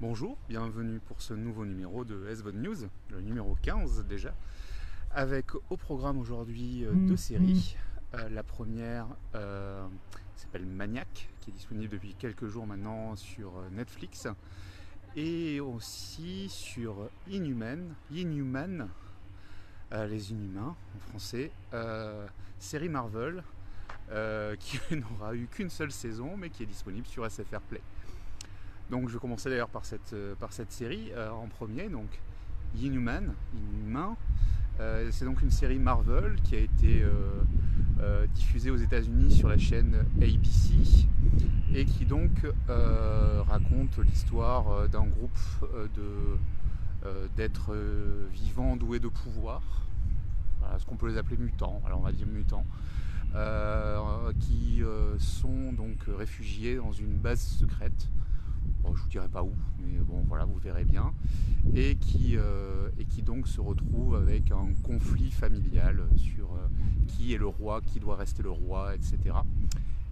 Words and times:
Bonjour, 0.00 0.38
bienvenue 0.48 0.98
pour 0.98 1.20
ce 1.20 1.34
nouveau 1.34 1.66
numéro 1.66 2.06
de 2.06 2.34
SVOD 2.34 2.54
News, 2.54 2.88
le 3.10 3.20
numéro 3.20 3.54
15 3.60 4.06
déjà, 4.06 4.34
avec 5.10 5.54
au 5.68 5.76
programme 5.76 6.16
aujourd'hui 6.16 6.86
euh, 6.86 6.92
deux 6.94 7.18
séries. 7.18 7.76
Euh, 8.14 8.30
la 8.30 8.42
première 8.42 9.08
euh, 9.34 9.86
s'appelle 10.36 10.64
Maniac, 10.64 11.28
qui 11.40 11.50
est 11.50 11.52
disponible 11.52 11.90
depuis 11.90 12.14
quelques 12.14 12.46
jours 12.46 12.66
maintenant 12.66 13.14
sur 13.14 13.52
Netflix, 13.72 14.26
et 15.16 15.60
aussi 15.60 16.48
sur 16.48 17.10
Inhuman, 17.28 17.94
Inhuman, 18.10 18.88
les 19.92 20.32
Inhumains 20.32 20.76
en 20.96 21.10
français, 21.10 21.52
série 22.58 22.88
Marvel, 22.88 23.44
qui 24.58 24.80
n'aura 24.96 25.34
eu 25.34 25.46
qu'une 25.46 25.68
seule 25.68 25.92
saison, 25.92 26.38
mais 26.38 26.48
qui 26.48 26.62
est 26.62 26.66
disponible 26.66 27.06
sur 27.06 27.30
SFR 27.30 27.60
Play. 27.60 27.82
Donc 28.90 29.08
je 29.08 29.14
vais 29.14 29.20
commencer 29.20 29.48
d'ailleurs 29.48 29.68
par 29.68 29.84
cette, 29.84 30.12
euh, 30.14 30.34
série 30.68 31.12
euh, 31.12 31.30
en 31.30 31.46
premier, 31.46 31.88
donc 31.88 32.08
Inhuman. 32.76 33.34
Euh, 34.80 35.08
c'est 35.12 35.24
donc 35.24 35.42
une 35.42 35.50
série 35.50 35.78
Marvel 35.78 36.36
qui 36.42 36.56
a 36.56 36.58
été 36.58 37.04
diffusée 38.34 38.70
aux 38.70 38.76
États-Unis 38.76 39.30
sur 39.30 39.48
la 39.48 39.58
chaîne 39.58 40.04
ABC 40.20 41.06
et 41.74 41.84
qui 41.84 42.06
donc 42.06 42.30
raconte 43.46 43.98
l'histoire 43.98 44.88
d'un 44.88 45.04
groupe 45.04 45.38
d'êtres 47.36 47.76
vivants 48.32 48.76
doués 48.76 49.00
de 49.00 49.08
pouvoir, 49.08 49.62
ce 50.78 50.86
qu'on 50.86 50.96
peut 50.96 51.08
les 51.08 51.18
appeler 51.18 51.36
mutants, 51.36 51.82
alors 51.84 52.00
on 52.00 52.04
va 52.04 52.12
dire 52.12 52.26
mutants, 52.26 52.64
qui 54.40 54.82
sont 55.18 55.72
donc 55.72 55.98
réfugiés 56.08 56.76
dans 56.76 56.92
une 56.92 57.12
base 57.12 57.40
secrète. 57.40 58.08
Bon, 58.90 58.96
je 58.96 59.02
vous 59.02 59.08
dirai 59.08 59.28
pas 59.28 59.44
où, 59.44 59.52
mais 59.78 60.00
bon 60.00 60.24
voilà, 60.26 60.44
vous 60.44 60.58
verrez 60.58 60.84
bien, 60.84 61.14
et 61.76 61.94
qui, 61.94 62.36
euh, 62.36 62.88
et 62.98 63.04
qui 63.04 63.22
donc 63.22 63.46
se 63.46 63.60
retrouvent 63.60 64.16
avec 64.16 64.50
un 64.50 64.66
conflit 64.82 65.30
familial 65.30 66.08
sur 66.16 66.46
euh, 66.46 66.66
qui 67.06 67.32
est 67.32 67.38
le 67.38 67.46
roi, 67.46 67.82
qui 67.82 68.00
doit 68.00 68.16
rester 68.16 68.42
le 68.42 68.50
roi, 68.50 68.96
etc. 68.96 69.36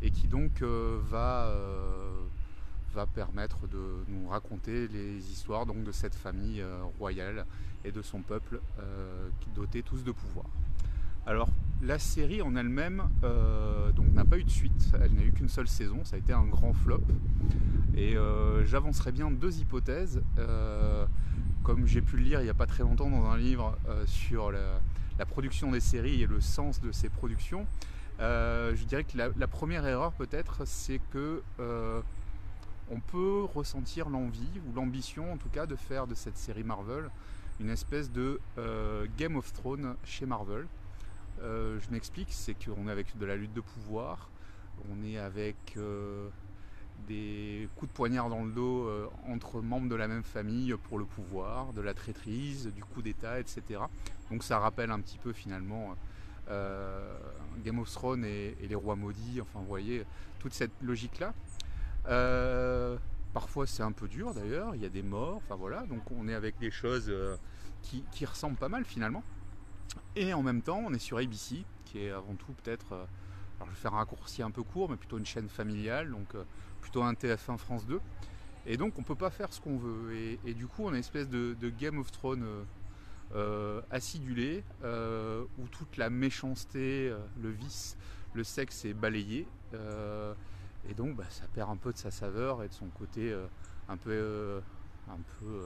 Et 0.00 0.12
qui 0.12 0.28
donc 0.28 0.62
euh, 0.62 1.00
va, 1.10 1.52
va 2.94 3.06
permettre 3.06 3.66
de 3.66 4.04
nous 4.06 4.28
raconter 4.28 4.86
les 4.86 5.28
histoires 5.28 5.66
donc, 5.66 5.82
de 5.82 5.90
cette 5.90 6.14
famille 6.14 6.62
royale 7.00 7.46
et 7.84 7.90
de 7.90 8.00
son 8.00 8.22
peuple 8.22 8.60
doté 9.56 9.82
tous 9.82 10.04
de 10.04 10.12
pouvoir. 10.12 10.46
Alors 11.26 11.48
la 11.82 11.98
série 11.98 12.42
en 12.42 12.56
elle-même 12.56 13.04
euh, 13.22 13.90
n'a 14.12 14.24
pas 14.24 14.38
eu 14.38 14.44
de 14.44 14.50
suite, 14.50 14.90
elle 15.00 15.12
n'a 15.14 15.22
eu 15.22 15.32
qu'une 15.32 15.48
seule 15.48 15.68
saison, 15.68 16.04
ça 16.04 16.16
a 16.16 16.18
été 16.18 16.32
un 16.32 16.44
grand 16.44 16.72
flop. 16.72 17.02
Et 17.96 18.16
euh, 18.16 18.64
j'avancerai 18.66 19.12
bien 19.12 19.30
deux 19.30 19.58
hypothèses, 19.58 20.22
euh, 20.38 21.06
comme 21.62 21.86
j'ai 21.86 22.02
pu 22.02 22.16
le 22.16 22.22
lire 22.22 22.40
il 22.40 22.44
n'y 22.44 22.50
a 22.50 22.54
pas 22.54 22.66
très 22.66 22.82
longtemps 22.82 23.10
dans 23.10 23.26
un 23.26 23.36
livre 23.36 23.76
sur 24.06 24.50
la, 24.50 25.26
production 25.26 25.70
des 25.72 25.80
séries 25.80 26.22
et 26.22 26.26
le 26.26 26.40
sens 26.40 26.80
de 26.80 26.92
ces 26.92 27.08
productions. 27.08 27.66
Je 28.18 28.84
dirais 28.84 29.04
que 29.04 29.16
la, 29.16 29.28
la 29.36 29.46
première 29.46 29.86
erreur 29.86 30.12
peut-être, 30.12 30.66
c'est 30.66 31.00
que 31.12 31.42
on 32.90 33.00
peut 33.00 33.44
ressentir 33.54 34.08
l'envie 34.08 34.60
ou 34.66 34.74
l'ambition 34.74 35.32
en 35.32 35.36
tout 35.36 35.50
cas 35.50 35.66
de 35.66 35.76
faire 35.76 36.06
de 36.06 36.14
cette 36.14 36.38
série 36.38 36.64
Marvel 36.64 37.10
une 37.60 37.70
espèce 37.70 38.10
de 38.10 38.40
Game 39.18 39.36
of 39.36 39.52
Thrones 39.52 39.96
chez 40.04 40.26
Marvel. 40.26 40.66
Euh, 41.42 41.78
je 41.80 41.90
m'explique, 41.90 42.32
c'est 42.32 42.54
qu'on 42.54 42.88
est 42.88 42.90
avec 42.90 43.16
de 43.16 43.26
la 43.26 43.36
lutte 43.36 43.52
de 43.52 43.60
pouvoir, 43.60 44.30
on 44.90 45.04
est 45.04 45.18
avec 45.18 45.56
euh, 45.76 46.28
des 47.06 47.68
coups 47.76 47.90
de 47.90 47.96
poignard 47.96 48.28
dans 48.28 48.44
le 48.44 48.50
dos 48.50 48.86
euh, 48.86 49.08
entre 49.28 49.60
membres 49.60 49.88
de 49.88 49.94
la 49.94 50.08
même 50.08 50.24
famille 50.24 50.74
pour 50.84 50.98
le 50.98 51.04
pouvoir, 51.04 51.72
de 51.72 51.80
la 51.80 51.94
traîtrise, 51.94 52.66
du 52.68 52.82
coup 52.84 53.02
d'État, 53.02 53.38
etc. 53.38 53.80
Donc 54.30 54.42
ça 54.42 54.58
rappelle 54.58 54.90
un 54.90 55.00
petit 55.00 55.18
peu 55.18 55.32
finalement 55.32 55.94
Game 57.62 57.78
of 57.78 57.90
Thrones 57.92 58.24
et, 58.24 58.56
les 58.66 58.74
rois 58.74 58.96
maudits, 58.96 59.40
enfin 59.42 59.60
vous 59.60 59.66
voyez, 59.66 60.04
toute 60.38 60.54
cette 60.54 60.72
logique-là. 60.80 61.34
Parfois 63.34 63.66
c'est 63.66 63.82
un 63.82 63.92
peu 63.92 64.08
dur 64.08 64.32
d'ailleurs, 64.32 64.74
il 64.74 64.82
y 64.82 64.86
a 64.86 64.88
des 64.88 65.02
morts, 65.02 65.36
enfin 65.36 65.56
voilà, 65.56 65.82
donc 65.82 66.10
on 66.10 66.26
est 66.26 66.34
avec 66.34 66.58
des 66.58 66.70
choses 66.70 67.12
qui 67.82 68.24
ressemblent 68.24 68.56
pas 68.56 68.70
mal 68.70 68.84
finalement. 68.84 69.22
Et 70.16 70.34
en 70.34 70.42
même 70.42 70.62
temps, 70.62 70.82
on 70.84 70.92
est 70.92 70.98
sur 70.98 71.18
ABC, 71.18 71.64
qui 71.84 72.00
est 72.00 72.10
avant 72.10 72.34
tout 72.34 72.52
peut-être, 72.52 72.92
euh, 72.92 73.04
alors 73.56 73.68
je 73.68 73.74
vais 73.74 73.80
faire 73.80 73.94
un 73.94 73.98
raccourci 73.98 74.42
un 74.42 74.50
peu 74.50 74.62
court, 74.62 74.90
mais 74.90 74.96
plutôt 74.96 75.18
une 75.18 75.26
chaîne 75.26 75.48
familiale, 75.48 76.10
donc 76.10 76.34
euh, 76.34 76.44
plutôt 76.80 77.02
un 77.02 77.12
TF1 77.12 77.56
France 77.58 77.86
2. 77.86 78.00
Et 78.66 78.76
donc 78.76 78.98
on 78.98 79.02
peut 79.02 79.14
pas 79.14 79.30
faire 79.30 79.52
ce 79.52 79.60
qu'on 79.60 79.78
veut. 79.78 80.38
Et, 80.44 80.54
du 80.54 80.66
coup, 80.66 80.84
on 80.84 80.88
a 80.88 80.92
une 80.92 80.96
espèce 80.96 81.28
de, 81.28 81.54
Game 81.78 81.98
of 81.98 82.10
Thrones 82.10 82.44
euh, 83.34 83.80
acidulé, 83.90 84.64
où 84.82 85.68
toute 85.68 85.96
la 85.96 86.10
méchanceté, 86.10 87.14
le 87.40 87.50
vice, 87.50 87.96
le 88.34 88.44
sexe 88.44 88.84
est 88.84 88.94
balayé. 88.94 89.46
et 89.72 90.94
donc 90.94 91.16
bah, 91.16 91.24
ça 91.30 91.46
perd 91.54 91.70
un 91.70 91.76
peu 91.76 91.92
de 91.92 91.98
sa 91.98 92.10
saveur 92.10 92.62
et 92.62 92.68
de 92.68 92.74
son 92.74 92.88
côté 92.88 93.34
un 93.88 93.96
peu, 93.96 94.60
un 95.08 95.20
peu 95.40 95.62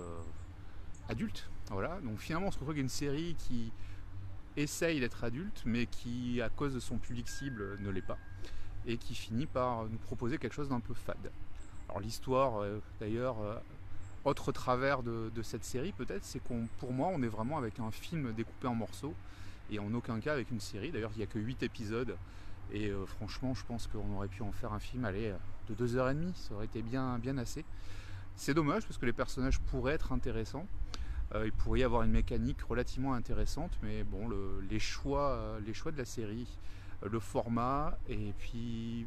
adulte. 1.09 1.49
Voilà. 1.71 1.99
Donc 2.03 2.19
finalement, 2.19 2.49
on 2.49 2.51
se 2.51 2.57
retrouve 2.57 2.71
avec 2.71 2.83
une 2.83 2.89
série 2.89 3.35
qui 3.37 3.73
essaye 4.57 5.01
d'être 5.01 5.25
adulte, 5.25 5.63
mais 5.65 5.87
qui, 5.87 6.41
à 6.43 6.49
cause 6.49 6.75
de 6.75 6.81
son 6.81 6.99
public 6.99 7.29
cible, 7.29 7.79
ne 7.81 7.91
l'est 7.91 8.03
pas. 8.03 8.19
Et 8.87 8.97
qui 8.97 9.15
finit 9.15 9.47
par 9.47 9.85
nous 9.85 9.99
proposer 9.99 10.39
quelque 10.39 10.55
chose 10.55 10.69
d'un 10.69 10.81
peu 10.81 10.95
fade. 10.95 11.31
Alors 11.89 12.01
l'histoire, 12.01 12.63
euh, 12.63 12.81
d'ailleurs, 13.01 13.41
euh, 13.41 13.57
autre 14.25 14.53
travers 14.53 15.03
de, 15.03 15.31
cette 15.43 15.65
série 15.65 15.93
peut-être, 15.93 16.25
c'est 16.25 16.41
qu'on, 16.41 16.69
pour 16.79 16.93
moi, 16.93 17.09
on 17.13 17.23
est 17.23 17.29
vraiment 17.29 17.59
avec 17.59 17.81
un 17.81 17.91
film 17.91 18.33
découpé 18.33 18.67
en 18.67 18.75
morceaux 18.75 19.15
et 19.71 19.79
en 19.79 19.93
aucun 19.95 20.21
cas 20.21 20.33
avec 20.33 20.51
une 20.51 20.61
série. 20.61 20.91
D'ailleurs, 20.91 21.11
il 21.15 21.19
n'y 21.19 21.25
a 21.25 21.27
que 21.27 21.39
8 21.39 21.63
épisodes 21.63 22.17
et 22.73 22.89
euh, 22.89 23.05
franchement, 23.07 23.55
je 23.55 23.65
pense 23.65 23.87
qu'on 23.87 24.17
aurait 24.17 24.29
pu 24.29 24.43
en 24.43 24.53
faire 24.53 24.73
un 24.73 24.79
film 24.79 25.05
allez, 25.05 25.31
euh, 25.31 25.37
de 25.69 25.87
2h30, 25.87 26.35
ça 26.35 26.55
aurait 26.55 26.65
été 26.65 26.83
bien, 26.83 27.19
bien 27.19 27.37
assez. 27.39 27.65
C'est 28.37 28.55
dommage 28.55 28.87
parce 28.87 28.97
que 28.99 29.07
les 29.07 29.13
personnages 29.13 29.61
pourraient 29.61 29.95
être 29.95 30.13
intéressants. 30.13 30.67
Euh, 31.35 31.47
il 31.47 31.53
pourrait 31.53 31.81
y 31.81 31.85
avoir 31.85 32.03
une 32.03 32.11
mécanique 32.11 32.61
relativement 32.63 33.15
intéressante, 33.15 33.71
mais 33.83 34.05
bon, 34.05 34.29
le- 34.29 34.63
les, 34.69 34.79
choix, 34.79 35.31
euh, 35.31 35.61
les 35.61 35.73
choix 35.73 35.93
de 35.93 35.99
la 35.99 36.05
série, 36.05 36.47
euh, 37.03 37.09
le 37.09 37.21
format 37.21 37.97
et 38.09 38.33
puis 38.39 39.07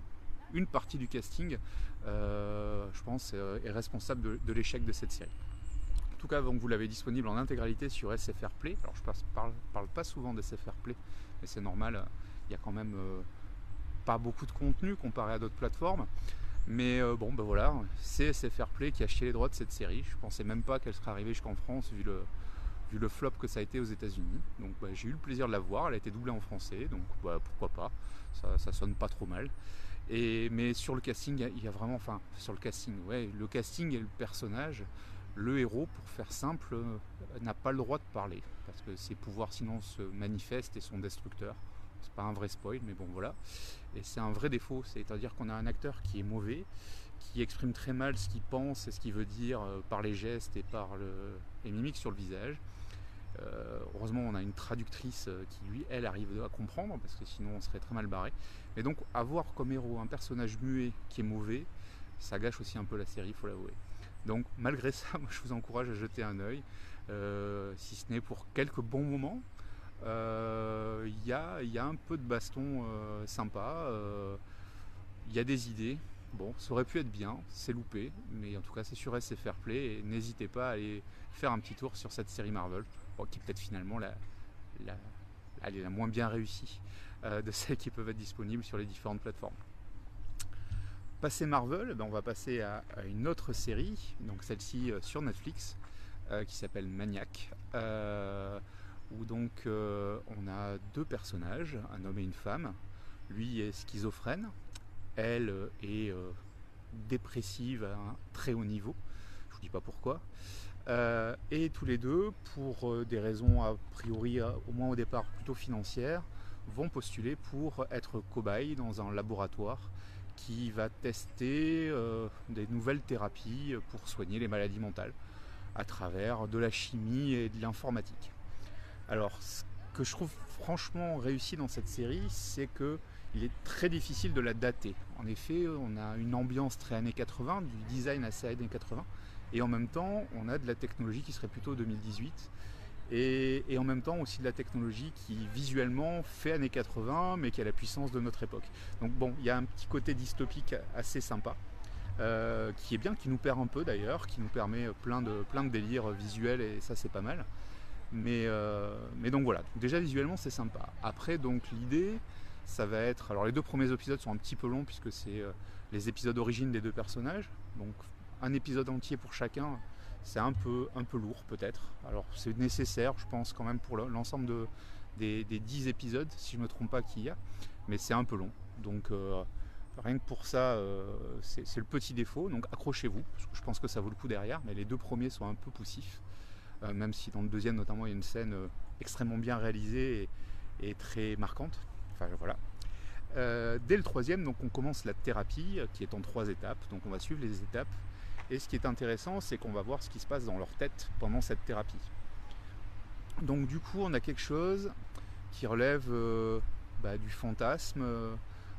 une 0.53 0.65
partie 0.65 0.97
du 0.97 1.07
casting, 1.07 1.57
je 2.05 3.03
pense, 3.03 3.33
est 3.33 3.71
responsable 3.71 4.39
de, 4.45 4.53
l'échec 4.53 4.85
de 4.85 4.91
cette 4.91 5.11
série. 5.11 5.31
En 6.13 6.17
tout 6.17 6.27
cas, 6.27 6.39
vous 6.39 6.67
l'avez 6.67 6.87
disponible 6.87 7.27
en 7.27 7.35
intégralité 7.35 7.89
sur 7.89 8.13
SFR 8.13 8.51
Play. 8.59 8.77
Alors, 8.83 8.95
je 8.95 9.01
ne 9.01 9.51
parle, 9.73 9.87
pas 9.87 10.03
souvent 10.03 10.33
de 10.33 10.41
SFR 10.41 10.73
Play, 10.83 10.95
mais 11.41 11.47
c'est 11.47 11.61
normal, 11.61 12.05
il 12.47 12.53
y 12.53 12.55
a 12.55 12.59
quand 12.63 12.71
même 12.71 12.95
pas 14.05 14.17
beaucoup 14.17 14.45
de 14.45 14.51
contenu 14.51 14.95
comparé 14.95 15.33
à 15.33 15.39
d'autres 15.39 15.55
plateformes. 15.55 16.05
Mais 16.67 16.99
euh, 16.99 17.15
bon, 17.15 17.31
ben 17.31 17.43
voilà, 17.43 17.73
c'est 17.97 18.33
SFR 18.33 18.67
Play 18.67 18.91
qui 18.91 19.03
a 19.03 19.05
acheté 19.05 19.25
les 19.25 19.33
droits 19.33 19.49
de 19.49 19.53
cette 19.53 19.71
série. 19.71 20.03
Je 20.09 20.17
pensais 20.17 20.43
même 20.43 20.63
pas 20.63 20.79
qu'elle 20.79 20.93
serait 20.93 21.11
arrivée 21.11 21.33
jusqu'en 21.33 21.55
France 21.55 21.91
vu 21.91 22.03
le, 22.03 23.09
flop 23.09 23.31
que 23.39 23.47
ça 23.47 23.59
a 23.59 23.63
été 23.63 23.79
aux 23.79 23.85
États-Unis. 23.85 24.41
Donc 24.59 24.71
bah, 24.81 24.87
j'ai 24.93 25.09
eu 25.09 25.11
le 25.11 25.17
plaisir 25.17 25.47
de 25.47 25.51
la 25.51 25.59
voir. 25.59 25.87
Elle 25.87 25.93
a 25.95 25.97
été 25.97 26.09
doublée 26.09 26.31
en 26.31 26.39
français, 26.41 26.85
donc 26.85 27.03
bah, 27.23 27.39
pourquoi 27.43 27.69
pas. 27.69 27.91
Ça, 28.57 28.71
sonne 28.73 28.95
pas 28.95 29.07
trop 29.09 29.25
mal. 29.25 29.49
Mais 30.09 30.73
sur 30.73 30.95
le 30.95 31.01
casting, 31.01 31.37
il 31.37 31.41
y 31.41 31.45
a- 31.45 31.49
il 31.49 31.63
y, 31.63 31.67
a 31.67 31.71
vraiment, 31.71 31.95
enfin, 31.95 32.19
sur 32.37 32.53
le 32.53 32.59
casting, 32.59 32.93
ouais, 33.05 33.29
le 33.37 33.47
casting 33.47 33.91
et 33.93 33.99
le 33.99 34.07
personnage, 34.17 34.83
le 35.35 35.59
héros, 35.59 35.87
pour 35.93 36.09
faire 36.09 36.31
simple, 36.31 36.73
euh, 36.73 36.97
n'a 37.41 37.53
pas 37.53 37.71
le 37.71 37.77
droit 37.77 37.97
de 37.97 38.03
parler 38.13 38.41
parce 38.65 38.81
que 38.81 38.95
ses 38.95 39.15
pouvoirs 39.15 39.51
sinon 39.51 39.81
se 39.81 40.01
manifestent 40.01 40.75
et 40.77 40.81
sont 40.81 40.97
destructeurs. 40.97 41.55
C'est 42.05 42.13
pas 42.13 42.23
un 42.23 42.33
vrai 42.33 42.47
spoil, 42.47 42.79
mais 42.83 42.93
bon 42.93 43.07
voilà. 43.11 43.33
Et 43.95 44.03
c'est 44.03 44.19
un 44.19 44.31
vrai 44.31 44.49
défaut, 44.49 44.83
c'est-à-dire 44.83 45.33
qu'on 45.35 45.49
a 45.49 45.53
un 45.53 45.65
acteur 45.65 46.01
qui 46.03 46.19
est 46.19 46.23
mauvais, 46.23 46.65
qui 47.19 47.41
exprime 47.41 47.73
très 47.73 47.93
mal 47.93 48.15
ce 48.17 48.29
qu'il 48.29 48.43
pense 48.43 48.87
et 48.87 48.91
ce 48.91 48.99
qu'il 48.99 49.13
veut 49.13 49.25
dire 49.25 49.61
euh, 49.61 49.81
par 49.89 50.01
les 50.03 50.13
gestes 50.13 50.55
et 50.55 50.63
par 50.63 50.97
le- 50.97 51.39
les 51.63 51.71
mimiques 51.71 51.97
sur 51.97 52.11
le 52.11 52.17
visage. 52.17 52.61
Euh, 53.41 53.79
heureusement, 53.95 54.21
on 54.21 54.35
a 54.35 54.41
une 54.41 54.53
traductrice 54.53 55.25
euh, 55.27 55.45
qui, 55.49 55.65
lui, 55.65 55.85
elle, 55.89 56.05
arrive 56.05 56.41
à 56.43 56.49
comprendre, 56.49 56.97
parce 57.01 57.15
que 57.15 57.25
sinon 57.25 57.51
on 57.57 57.61
serait 57.61 57.79
très 57.79 57.95
mal 57.95 58.07
barré. 58.07 58.31
Mais 58.75 58.83
donc, 58.83 58.97
avoir 59.13 59.53
comme 59.55 59.71
héros 59.71 59.99
un 59.99 60.07
personnage 60.07 60.57
muet 60.59 60.93
qui 61.09 61.21
est 61.21 61.23
mauvais, 61.25 61.65
ça 62.19 62.39
gâche 62.39 62.61
aussi 62.61 62.77
un 62.77 62.85
peu 62.85 62.97
la 62.97 63.05
série, 63.05 63.29
il 63.29 63.33
faut 63.33 63.47
l'avouer. 63.47 63.73
Donc, 64.25 64.45
malgré 64.57 64.91
ça, 64.91 65.07
moi, 65.19 65.29
je 65.31 65.39
vous 65.41 65.51
encourage 65.53 65.89
à 65.89 65.93
jeter 65.95 66.23
un 66.23 66.39
œil, 66.39 66.63
si 67.77 67.95
ce 67.95 68.05
n'est 68.11 68.21
pour 68.21 68.47
quelques 68.53 68.81
bons 68.81 69.03
moments. 69.03 69.41
Euh, 70.05 71.07
Il 71.07 71.27
y, 71.27 71.33
a, 71.33 71.61
il 71.61 71.69
y 71.69 71.79
a 71.79 71.85
un 71.85 71.95
peu 71.95 72.17
de 72.17 72.23
baston 72.23 72.83
euh, 72.83 73.25
sympa, 73.25 73.85
euh, 73.87 74.35
il 75.29 75.35
y 75.35 75.39
a 75.39 75.43
des 75.43 75.69
idées. 75.69 75.97
Bon, 76.33 76.53
ça 76.57 76.73
aurait 76.73 76.83
pu 76.83 76.99
être 76.99 77.11
bien, 77.11 77.37
c'est 77.49 77.71
loupé, 77.73 78.11
mais 78.31 78.57
en 78.57 78.61
tout 78.61 78.73
cas 78.73 78.83
c'est 78.83 78.95
sur 78.95 79.19
SFR 79.19 79.53
Play 79.53 79.95
et 79.95 80.01
n'hésitez 80.03 80.47
pas 80.47 80.69
à 80.69 80.71
aller 80.73 81.01
faire 81.31 81.51
un 81.51 81.59
petit 81.59 81.75
tour 81.75 81.95
sur 81.95 82.11
cette 82.11 82.29
série 82.29 82.51
Marvel, 82.51 82.83
qui 83.31 83.39
est 83.39 83.41
peut-être 83.41 83.59
finalement 83.59 83.99
la, 83.99 84.13
la, 84.85 84.97
la 85.69 85.89
moins 85.89 86.09
bien 86.09 86.27
réussie 86.27 86.79
euh, 87.23 87.41
de 87.41 87.51
celles 87.51 87.77
qui 87.77 87.89
peuvent 87.89 88.09
être 88.09 88.17
disponibles 88.17 88.63
sur 88.63 88.77
les 88.77 88.85
différentes 88.85 89.21
plateformes. 89.21 89.55
Passé 91.21 91.45
Marvel, 91.45 91.93
ben, 91.93 92.05
on 92.05 92.09
va 92.09 92.21
passer 92.21 92.61
à, 92.61 92.83
une 93.07 93.27
autre 93.27 93.53
série, 93.53 94.15
donc 94.19 94.43
celle-ci 94.43 94.91
sur 95.01 95.21
Netflix, 95.21 95.77
qui 96.47 96.55
s'appelle 96.55 96.87
Maniac, 96.87 97.49
où 99.11 99.25
donc 99.25 99.67
on 99.67 100.47
a 100.47 100.77
deux 100.93 101.05
personnages, 101.05 101.77
un 101.93 102.05
homme 102.05 102.19
et 102.19 102.23
une 102.23 102.33
femme. 102.33 102.73
Lui 103.29 103.61
est 103.61 103.71
schizophrène, 103.71 104.49
elle 105.15 105.69
est 105.83 106.13
dépressive 107.09 107.83
à 107.83 107.93
un 107.93 108.15
très 108.33 108.53
haut 108.53 108.65
niveau. 108.65 108.95
Je 109.49 109.53
ne 109.53 109.55
vous 109.55 109.61
dis 109.61 109.69
pas 109.69 109.81
pourquoi. 109.81 110.21
Euh, 110.87 111.35
et 111.49 111.69
tous 111.69 111.85
les 111.85 111.97
deux, 111.97 112.31
pour 112.53 112.91
euh, 112.91 113.05
des 113.05 113.19
raisons 113.19 113.63
a 113.63 113.75
priori, 113.91 114.39
euh, 114.39 114.51
au 114.67 114.71
moins 114.71 114.89
au 114.89 114.95
départ 114.95 115.25
plutôt 115.25 115.55
financières, 115.55 116.21
vont 116.75 116.89
postuler 116.89 117.35
pour 117.35 117.85
être 117.91 118.21
cobayes 118.33 118.75
dans 118.75 119.01
un 119.01 119.11
laboratoire 119.11 119.79
qui 120.35 120.71
va 120.71 120.89
tester 120.89 121.93
des 122.49 122.67
nouvelles 122.67 122.99
thérapies 122.99 123.75
pour 123.89 124.05
soigner 124.07 124.37
les 124.37 124.49
maladies 124.49 124.79
mentales 124.79 125.13
à 125.75 125.85
travers 125.85 126.47
de 126.47 126.57
la 126.57 126.69
chimie 126.69 127.33
et 127.33 127.47
de 127.47 127.61
l'informatique. 127.61 128.31
Alors, 129.07 129.37
ce 129.41 129.63
que 129.93 130.03
je 130.03 130.11
trouve 130.11 130.31
franchement 130.59 131.17
réussi 131.17 131.55
dans 131.55 131.67
cette 131.67 131.87
série, 131.87 132.23
c'est 132.29 132.67
que 132.67 132.99
il 133.35 133.43
est 133.43 133.51
très 133.65 133.89
difficile 133.89 134.33
de 134.33 134.41
la 134.41 134.53
dater. 134.53 134.95
En 135.17 135.27
effet, 135.27 135.67
on 135.67 135.97
a 135.97 136.15
une 136.17 136.33
ambiance 136.33 136.77
très 136.77 136.95
années 136.95 137.11
80, 137.11 137.63
du 137.63 137.93
design 137.93 138.23
assez 138.23 138.47
années 138.47 138.69
80, 138.71 139.03
et 139.53 139.61
en 139.61 139.67
même 139.67 139.87
temps, 139.87 140.23
on 140.37 140.47
a 140.47 140.57
de 140.57 140.65
la 140.65 140.73
technologie 140.73 141.21
qui 141.21 141.33
serait 141.33 141.49
plutôt 141.49 141.75
2018, 141.75 142.51
et, 143.11 143.63
en 143.77 143.83
même 143.83 144.01
temps 144.01 144.17
aussi 144.17 144.39
de 144.39 144.45
la 144.45 144.51
technologie 144.51 145.11
qui 145.15 145.47
visuellement 145.53 146.23
fait 146.23 146.53
années 146.53 146.69
80, 146.69 147.37
mais 147.37 147.51
qui 147.51 147.61
a 147.61 147.63
la 147.63 147.73
puissance 147.73 148.11
de 148.11 148.19
notre 148.19 148.41
époque. 148.43 148.63
Donc 149.01 149.11
bon, 149.11 149.33
il 149.39 149.45
y 149.45 149.49
a 149.49 149.57
un 149.57 149.65
petit 149.65 149.85
côté 149.85 150.13
dystopique 150.13 150.75
assez 150.95 151.21
sympa. 151.21 151.55
Euh, 152.21 152.71
qui 152.77 152.95
est 152.95 152.97
bien, 152.97 153.13
qui 153.13 153.27
nous 153.27 153.37
perd 153.37 153.59
un 153.59 153.67
peu 153.67 153.83
d'ailleurs, 153.83 154.25
qui 154.25 154.39
nous 154.39 154.47
permet 154.47 154.87
plein 155.01 155.21
de, 155.21 155.43
plein 155.51 155.65
de 155.65 155.69
délires 155.69 156.07
visuels 156.11 156.61
et 156.61 156.79
ça 156.79 156.95
c'est 156.95 157.11
pas 157.11 157.19
mal. 157.19 157.43
Mais, 158.11 158.45
euh, 158.45 158.95
mais 159.17 159.31
donc 159.31 159.43
voilà, 159.43 159.63
déjà 159.75 159.99
visuellement 159.99 160.37
c'est 160.37 160.49
sympa. 160.49 160.93
Après 161.03 161.37
donc 161.37 161.63
l'idée 161.71 162.19
ça 162.65 162.85
va 162.85 162.99
être. 162.99 163.31
Alors 163.31 163.45
les 163.45 163.51
deux 163.51 163.61
premiers 163.61 163.91
épisodes 163.91 164.19
sont 164.19 164.31
un 164.31 164.37
petit 164.37 164.55
peu 164.55 164.67
longs 164.67 164.83
puisque 164.83 165.11
c'est 165.11 165.41
euh, 165.41 165.51
les 165.91 166.09
épisodes 166.09 166.35
d'origine 166.35 166.71
des 166.71 166.81
deux 166.81 166.91
personnages. 166.91 167.49
Donc 167.77 167.93
un 168.41 168.53
épisode 168.53 168.89
entier 168.89 169.17
pour 169.17 169.33
chacun, 169.33 169.79
c'est 170.23 170.39
un 170.39 170.53
peu, 170.53 170.87
un 170.95 171.03
peu 171.03 171.17
lourd 171.17 171.43
peut-être. 171.47 171.81
Alors 172.07 172.25
c'est 172.35 172.57
nécessaire, 172.57 173.13
je 173.17 173.25
pense, 173.27 173.53
quand 173.53 173.63
même 173.63 173.79
pour 173.79 173.97
l'ensemble 173.97 174.45
de, 174.45 174.67
des, 175.17 175.43
des 175.43 175.59
10 175.59 175.87
épisodes, 175.87 176.31
si 176.37 176.53
je 176.53 176.57
ne 176.57 176.63
me 176.63 176.67
trompe 176.67 176.91
pas 176.91 177.01
qu'il 177.01 177.23
y 177.23 177.29
a. 177.29 177.37
Mais 177.87 177.97
c'est 177.97 178.13
un 178.13 178.23
peu 178.23 178.35
long. 178.35 178.51
Donc 178.79 179.11
euh, 179.11 179.43
rien 180.03 180.17
que 180.17 180.25
pour 180.25 180.45
ça, 180.45 180.77
c'est 181.41 181.77
le 181.77 181.83
petit 181.83 182.13
défaut. 182.13 182.49
Donc 182.49 182.65
accrochez-vous, 182.71 183.23
parce 183.33 183.45
que 183.45 183.55
je 183.55 183.61
pense 183.61 183.79
que 183.79 183.87
ça 183.87 183.99
vaut 183.99 184.09
le 184.09 184.15
coup 184.15 184.27
derrière. 184.27 184.61
Mais 184.65 184.73
les 184.73 184.85
deux 184.85 184.97
premiers 184.97 185.29
sont 185.29 185.47
un 185.47 185.55
peu 185.55 185.71
poussifs. 185.71 186.21
Même 186.93 187.13
si 187.13 187.31
dans 187.31 187.41
le 187.41 187.49
deuxième 187.49 187.75
notamment 187.75 188.05
il 188.05 188.09
y 188.09 188.11
a 188.13 188.15
une 188.15 188.23
scène 188.23 188.55
extrêmement 189.01 189.37
bien 189.37 189.57
réalisée 189.57 190.29
et 190.81 190.93
très 190.95 191.35
marquante. 191.37 191.79
Enfin 192.13 192.27
voilà. 192.39 192.57
Euh, 193.37 193.79
dès 193.85 193.97
le 193.97 194.03
troisième, 194.03 194.43
donc 194.43 194.55
on 194.63 194.69
commence 194.69 195.03
la 195.03 195.13
thérapie 195.13 195.79
qui 195.93 196.03
est 196.03 196.13
en 196.13 196.21
trois 196.21 196.49
étapes. 196.49 196.77
Donc 196.89 197.01
on 197.05 197.09
va 197.09 197.19
suivre 197.19 197.41
les 197.41 197.61
étapes. 197.61 197.87
Et 198.49 198.59
ce 198.59 198.69
qui 198.69 198.75
est 198.75 198.85
intéressant, 198.85 199.41
c'est 199.41 199.57
qu'on 199.57 199.71
va 199.71 199.81
voir 199.81 200.03
ce 200.03 200.09
qui 200.09 200.19
se 200.19 200.27
passe 200.27 200.45
dans 200.45 200.57
leur 200.57 200.69
tête 200.77 201.09
pendant 201.19 201.41
cette 201.41 201.63
thérapie. 201.65 201.97
Donc 203.41 203.67
du 203.67 203.79
coup, 203.79 203.99
on 203.99 204.13
a 204.13 204.19
quelque 204.19 204.41
chose 204.41 204.91
qui 205.51 205.67
relève 205.67 206.05
euh, 206.09 206.59
bah, 207.01 207.17
du 207.17 207.29
fantasme, 207.29 208.05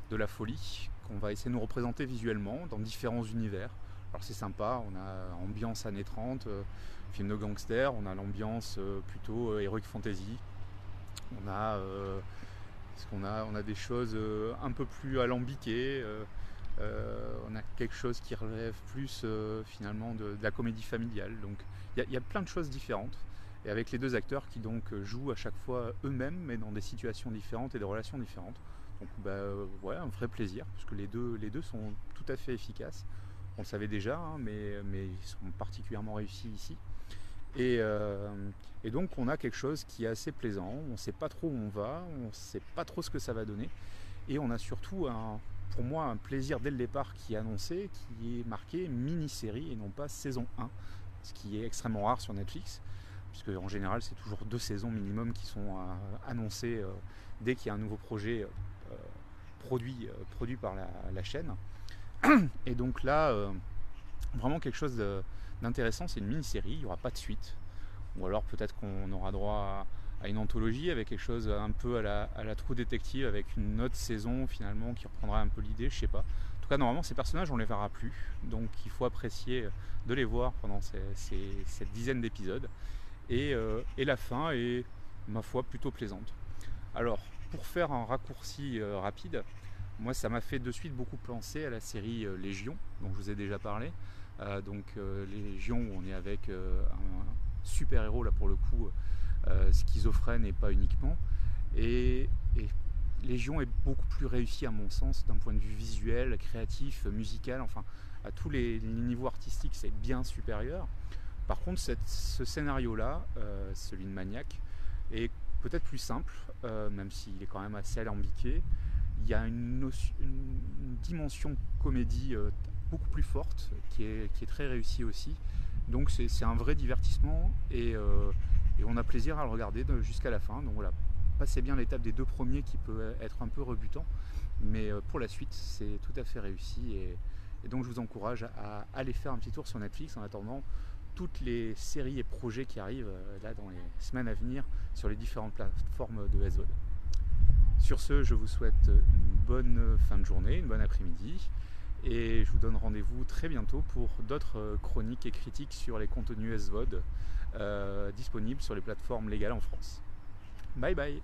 de 0.09 0.15
la 0.15 0.27
folie, 0.27 0.89
qu'on 1.07 1.17
va 1.17 1.31
essayer 1.31 1.49
de 1.49 1.55
nous 1.55 1.61
représenter 1.61 2.05
visuellement 2.05 2.65
dans 2.67 2.79
différents 2.79 3.23
univers. 3.23 3.69
Alors 4.13 4.23
c'est 4.23 4.33
sympa, 4.33 4.81
on 4.89 4.95
a 4.95 5.35
ambiance 5.43 5.85
années 5.85 6.03
30, 6.03 6.47
euh, 6.47 6.63
film 7.11 7.27
de 7.27 7.35
gangster, 7.35 7.93
on 7.93 8.05
a 8.05 8.15
l'ambiance 8.15 8.79
plutôt 9.07 9.59
heroic 9.59 9.83
fantasy, 9.83 10.37
on 11.43 11.47
a 11.47 11.79
qu'on 13.05 13.23
a, 13.23 13.45
on 13.45 13.55
a 13.55 13.63
des 13.63 13.75
choses 13.75 14.13
euh, 14.15 14.53
un 14.63 14.71
peu 14.71 14.85
plus 14.85 15.19
alambiquées. 15.19 16.01
Euh, 16.03 16.23
euh, 16.79 17.35
on 17.49 17.55
a 17.55 17.61
quelque 17.75 17.93
chose 17.93 18.19
qui 18.19 18.35
relève 18.35 18.75
plus 18.93 19.25
finalement 19.65 20.13
de, 20.13 20.37
la 20.41 20.51
comédie 20.51 20.83
familiale. 20.83 21.39
Donc 21.41 21.57
il 21.95 22.11
y, 22.11 22.17
a 22.17 22.21
plein 22.21 22.41
de 22.41 22.47
choses 22.47 22.69
différentes. 22.69 23.17
Et 23.65 23.69
avec 23.69 23.91
les 23.91 23.97
deux 23.97 24.15
acteurs 24.15 24.47
qui 24.49 24.59
donc 24.59 24.93
jouent 25.03 25.31
à 25.31 25.35
chaque 25.35 25.57
fois 25.65 25.91
eux-mêmes, 26.03 26.37
mais 26.37 26.57
dans 26.57 26.71
des 26.71 26.81
situations 26.81 27.31
différentes 27.31 27.73
et 27.73 27.79
des 27.79 27.85
relations 27.85 28.19
différentes. 28.19 28.55
Donc 28.99 29.09
bah, 29.17 29.41
ouais, 29.81 29.95
un 29.95 30.05
vrai 30.05 30.27
plaisir, 30.27 30.65
puisque 30.75 30.91
les 30.91 31.07
deux, 31.07 31.35
les 31.41 31.49
deux 31.49 31.63
sont 31.63 31.93
tout 32.13 32.31
à 32.31 32.37
fait 32.37 32.53
efficaces. 32.53 33.05
On 33.57 33.61
le 33.61 33.65
savait 33.65 33.87
déjà, 33.87 34.17
hein, 34.17 34.37
mais, 34.37 34.73
ils 34.93 35.27
sont 35.27 35.37
particulièrement 35.57 36.15
réussis 36.15 36.49
ici. 36.49 36.77
Euh, 37.59 38.49
et, 38.83 38.91
donc 38.91 39.17
on 39.17 39.27
a 39.27 39.37
quelque 39.37 39.55
chose 39.55 39.83
qui 39.83 40.05
est 40.05 40.07
assez 40.07 40.31
plaisant, 40.31 40.69
on 40.87 40.91
ne 40.91 40.97
sait 40.97 41.11
pas 41.11 41.27
trop 41.27 41.47
où 41.47 41.55
on 41.55 41.69
va, 41.69 42.03
on 42.19 42.27
ne 42.27 42.31
sait 42.31 42.61
pas 42.75 42.85
trop 42.85 43.01
ce 43.01 43.09
que 43.09 43.19
ça 43.19 43.33
va 43.33 43.45
donner. 43.45 43.69
Et 44.29 44.37
on 44.37 44.51
a 44.51 44.57
surtout 44.57 45.07
un, 45.07 45.39
pour 45.71 45.83
moi 45.83 46.05
un 46.05 46.17
plaisir 46.17 46.59
dès 46.59 46.69
le 46.69 46.77
départ 46.77 47.13
qui 47.13 47.33
est 47.33 47.37
annoncé, 47.37 47.89
qui 48.19 48.41
est 48.41 48.47
marqué 48.47 48.87
mini-série 48.87 49.71
et 49.71 49.75
non 49.75 49.89
pas 49.89 50.07
saison 50.07 50.45
1, 50.59 50.69
ce 51.23 51.33
qui 51.33 51.59
est 51.59 51.65
extrêmement 51.65 52.05
rare 52.05 52.21
sur 52.21 52.33
Netflix, 52.33 52.81
puisque 53.31 53.49
en 53.49 53.67
général 53.67 54.03
c'est 54.03 54.15
toujours 54.15 54.45
deux 54.45 54.59
saisons 54.59 54.91
minimum 54.91 55.33
qui 55.33 55.45
sont 55.47 55.77
euh, 55.77 55.95
annoncées 56.27 56.77
euh, 56.77 56.91
dès 57.41 57.55
qu'il 57.55 57.67
y 57.67 57.69
a 57.71 57.73
un 57.73 57.79
nouveau 57.79 57.97
projet 57.97 58.45
produit 59.67 60.55
par 60.55 60.75
la, 60.75 61.23
chaîne. 61.23 61.53
Et 62.65 62.75
donc 62.75 63.03
là, 63.03 63.33
vraiment 64.35 64.59
quelque 64.59 64.75
chose 64.75 65.01
d'intéressant, 65.61 66.07
c'est 66.07 66.19
une 66.19 66.27
mini-série, 66.27 66.71
il 66.71 66.79
n'y 66.79 66.85
aura 66.85 66.97
pas 66.97 67.11
de 67.11 67.17
suite. 67.17 67.55
Ou 68.17 68.25
alors 68.25 68.43
peut-être 68.43 68.75
qu'on 68.75 69.11
aura 69.11 69.31
droit 69.31 69.85
à, 70.21 70.27
une 70.27 70.37
anthologie 70.37 70.89
avec 70.89 71.09
quelque 71.09 71.21
chose 71.21 71.47
un 71.47 71.71
peu 71.71 71.97
à 71.97 72.01
la, 72.01 72.29
à 72.35 72.55
trou 72.55 72.73
détective, 72.73 73.25
avec 73.25 73.45
une 73.55 73.79
autre 73.81 73.95
saison 73.95 74.47
finalement 74.47 74.93
qui 74.93 75.05
reprendra 75.05 75.41
un 75.41 75.47
peu 75.47 75.61
l'idée, 75.61 75.89
je 75.89 75.99
sais 75.99 76.07
pas. 76.07 76.19
En 76.19 76.61
tout 76.61 76.69
cas, 76.69 76.77
normalement, 76.77 77.03
ces 77.03 77.13
personnages, 77.13 77.51
on 77.51 77.57
les 77.57 77.65
verra 77.65 77.89
plus. 77.89 78.11
Donc 78.43 78.69
il 78.85 78.91
faut 78.91 79.05
apprécier 79.05 79.67
de 80.07 80.13
les 80.13 80.25
voir 80.25 80.53
pendant 80.53 80.81
cette 80.81 81.91
dizaine 81.93 82.21
d'épisodes. 82.21 82.67
Et, 83.29 83.53
euh, 83.53 83.81
et, 83.97 84.05
la 84.05 84.15
fin 84.15 84.51
est, 84.51 84.85
ma 85.27 85.41
foi, 85.41 85.63
plutôt 85.63 85.91
plaisante. 85.91 86.33
Alors, 86.95 87.19
pour 87.51 87.65
faire 87.65 87.91
un 87.91 88.05
raccourci 88.05 88.79
euh, 88.79 88.99
rapide, 88.99 89.43
moi, 89.99 90.13
ça 90.13 90.29
m'a 90.29 90.41
fait 90.41 90.59
de 90.59 90.71
suite 90.71 90.95
beaucoup 90.95 91.17
penser 91.17 91.65
à 91.65 91.69
la 91.69 91.79
série 91.79 92.25
euh, 92.25 92.37
Légion, 92.37 92.77
dont 93.01 93.09
je 93.09 93.15
vous 93.15 93.29
ai 93.29 93.35
déjà 93.35 93.57
parlé. 93.59 93.91
Euh, 94.39 94.61
donc 94.61 94.85
euh, 94.97 95.25
les 95.31 95.41
Légions 95.41 95.79
où 95.79 95.99
on 95.99 96.05
est 96.05 96.13
avec 96.13 96.49
euh, 96.49 96.83
un 96.91 97.25
super 97.63 98.03
héros 98.03 98.23
là 98.23 98.31
pour 98.31 98.47
le 98.47 98.55
coup 98.55 98.89
schizophrène 99.71 100.45
et 100.45 100.51
pas 100.51 100.73
uniquement. 100.73 101.17
Et, 101.75 102.29
Légion 103.23 103.61
est 103.61 103.69
beaucoup 103.83 104.05
plus 104.07 104.27
réussi 104.27 104.67
à 104.67 104.71
mon 104.71 104.91
sens 104.91 105.25
d'un 105.25 105.37
point 105.37 105.53
de 105.53 105.59
vue 105.59 105.73
visuel, 105.73 106.37
créatif, 106.37 107.05
musical, 107.05 107.61
enfin 107.61 107.83
à 108.23 108.31
tous 108.31 108.49
les, 108.49 108.79
niveaux 108.81 109.25
artistiques 109.25 109.71
c'est 109.73 109.89
bien 109.89 110.23
supérieur. 110.23 110.87
Par 111.47 111.59
contre 111.61 111.79
ce 111.79 112.45
scénario-là, 112.45 113.25
celui 113.73 114.03
de 114.03 114.09
Maniac, 114.09 114.59
est 115.11 115.31
peut-être 115.61 115.83
plus 115.83 115.97
simple, 115.97 116.33
même 116.91 117.09
s'il 117.09 117.41
est 117.41 117.47
quand 117.47 117.61
même 117.61 117.75
assez 117.75 118.01
alambiqué. 118.01 118.61
Il 119.23 119.29
y 119.29 119.33
a 119.33 119.45
une, 119.45 119.89
dimension 121.03 121.55
comédie 121.79 122.35
beaucoup 122.89 123.09
plus 123.09 123.23
forte, 123.23 123.71
qui 123.89 124.03
est, 124.03 124.45
très 124.47 124.67
réussie 124.67 125.03
aussi. 125.03 125.35
Donc 125.87 126.09
c'est 126.11 126.45
un 126.45 126.55
vrai 126.55 126.75
divertissement 126.75 127.51
et, 127.71 127.95
euh, 127.95 128.31
et, 128.79 128.83
on 128.83 128.97
a 128.97 129.03
plaisir 129.03 129.39
à 129.39 129.45
le 129.45 129.51
regarder 129.51 129.85
jusqu'à 130.01 130.29
la 130.29 130.39
fin. 130.39 130.61
Donc 130.61 130.73
voilà, 130.73 130.91
passez 131.39 131.61
bien 131.61 131.75
l'étape 131.75 132.01
des 132.01 132.11
deux 132.11 132.25
premiers 132.25 132.61
qui 132.61 132.77
peut 132.77 133.13
être 133.21 133.41
un 133.41 133.47
peu 133.47 133.61
rebutant, 133.61 134.05
mais 134.61 134.91
euh, 134.91 134.99
pour 135.07 135.19
la 135.19 135.27
suite 135.27 135.53
c'est 135.53 135.99
tout 136.01 136.19
à 136.19 136.23
fait 136.23 136.39
réussi 136.39 136.93
et, 136.93 137.17
donc 137.69 137.83
je 137.83 137.89
vous 137.89 137.99
encourage 137.99 138.43
à 138.43 138.85
aller 138.93 139.13
faire 139.13 139.33
un 139.33 139.37
petit 139.37 139.51
tour 139.51 139.67
sur 139.67 139.79
Netflix 139.79 140.15
en 140.15 140.21
attendant 140.21 140.63
toutes 141.15 141.41
les 141.41 141.73
séries 141.75 142.19
et 142.19 142.23
projets 142.23 142.65
qui 142.65 142.79
arrivent 142.79 143.09
euh, 143.09 143.39
là 143.41 143.53
dans 143.53 143.69
les 143.69 143.81
semaines 143.99 144.27
à 144.27 144.33
venir 144.33 144.63
sur 144.93 145.09
les 145.09 145.15
différentes 145.15 145.53
plateformes 145.53 146.27
de 146.29 146.49
SVOD. 146.49 146.67
Sur 147.79 147.99
ce, 148.01 148.23
je 148.23 148.33
vous 148.33 148.47
souhaite 148.47 148.73
une 148.87 149.35
bonne 149.45 149.97
fin 150.09 150.17
de 150.17 150.25
journée, 150.25 150.57
une 150.57 150.67
bonne 150.67 150.81
après-midi 150.81 151.49
et 152.03 152.43
je 152.43 152.51
vous 152.51 152.59
donne 152.59 152.75
rendez-vous 152.75 153.23
très 153.25 153.49
bientôt 153.49 153.83
pour 153.93 154.09
d'autres 154.27 154.77
chroniques 154.81 155.25
et 155.25 155.31
critiques 155.31 155.73
sur 155.73 155.97
les 155.99 156.07
contenus 156.07 156.61
SVOD 156.61 157.01
euh, 157.55 158.11
disponibles 158.11 158.61
sur 158.61 158.75
les 158.75 158.81
plateformes 158.81 159.29
légales 159.29 159.53
en 159.53 159.61
France. 159.61 160.01
Bye 160.75 160.95
bye 160.95 161.21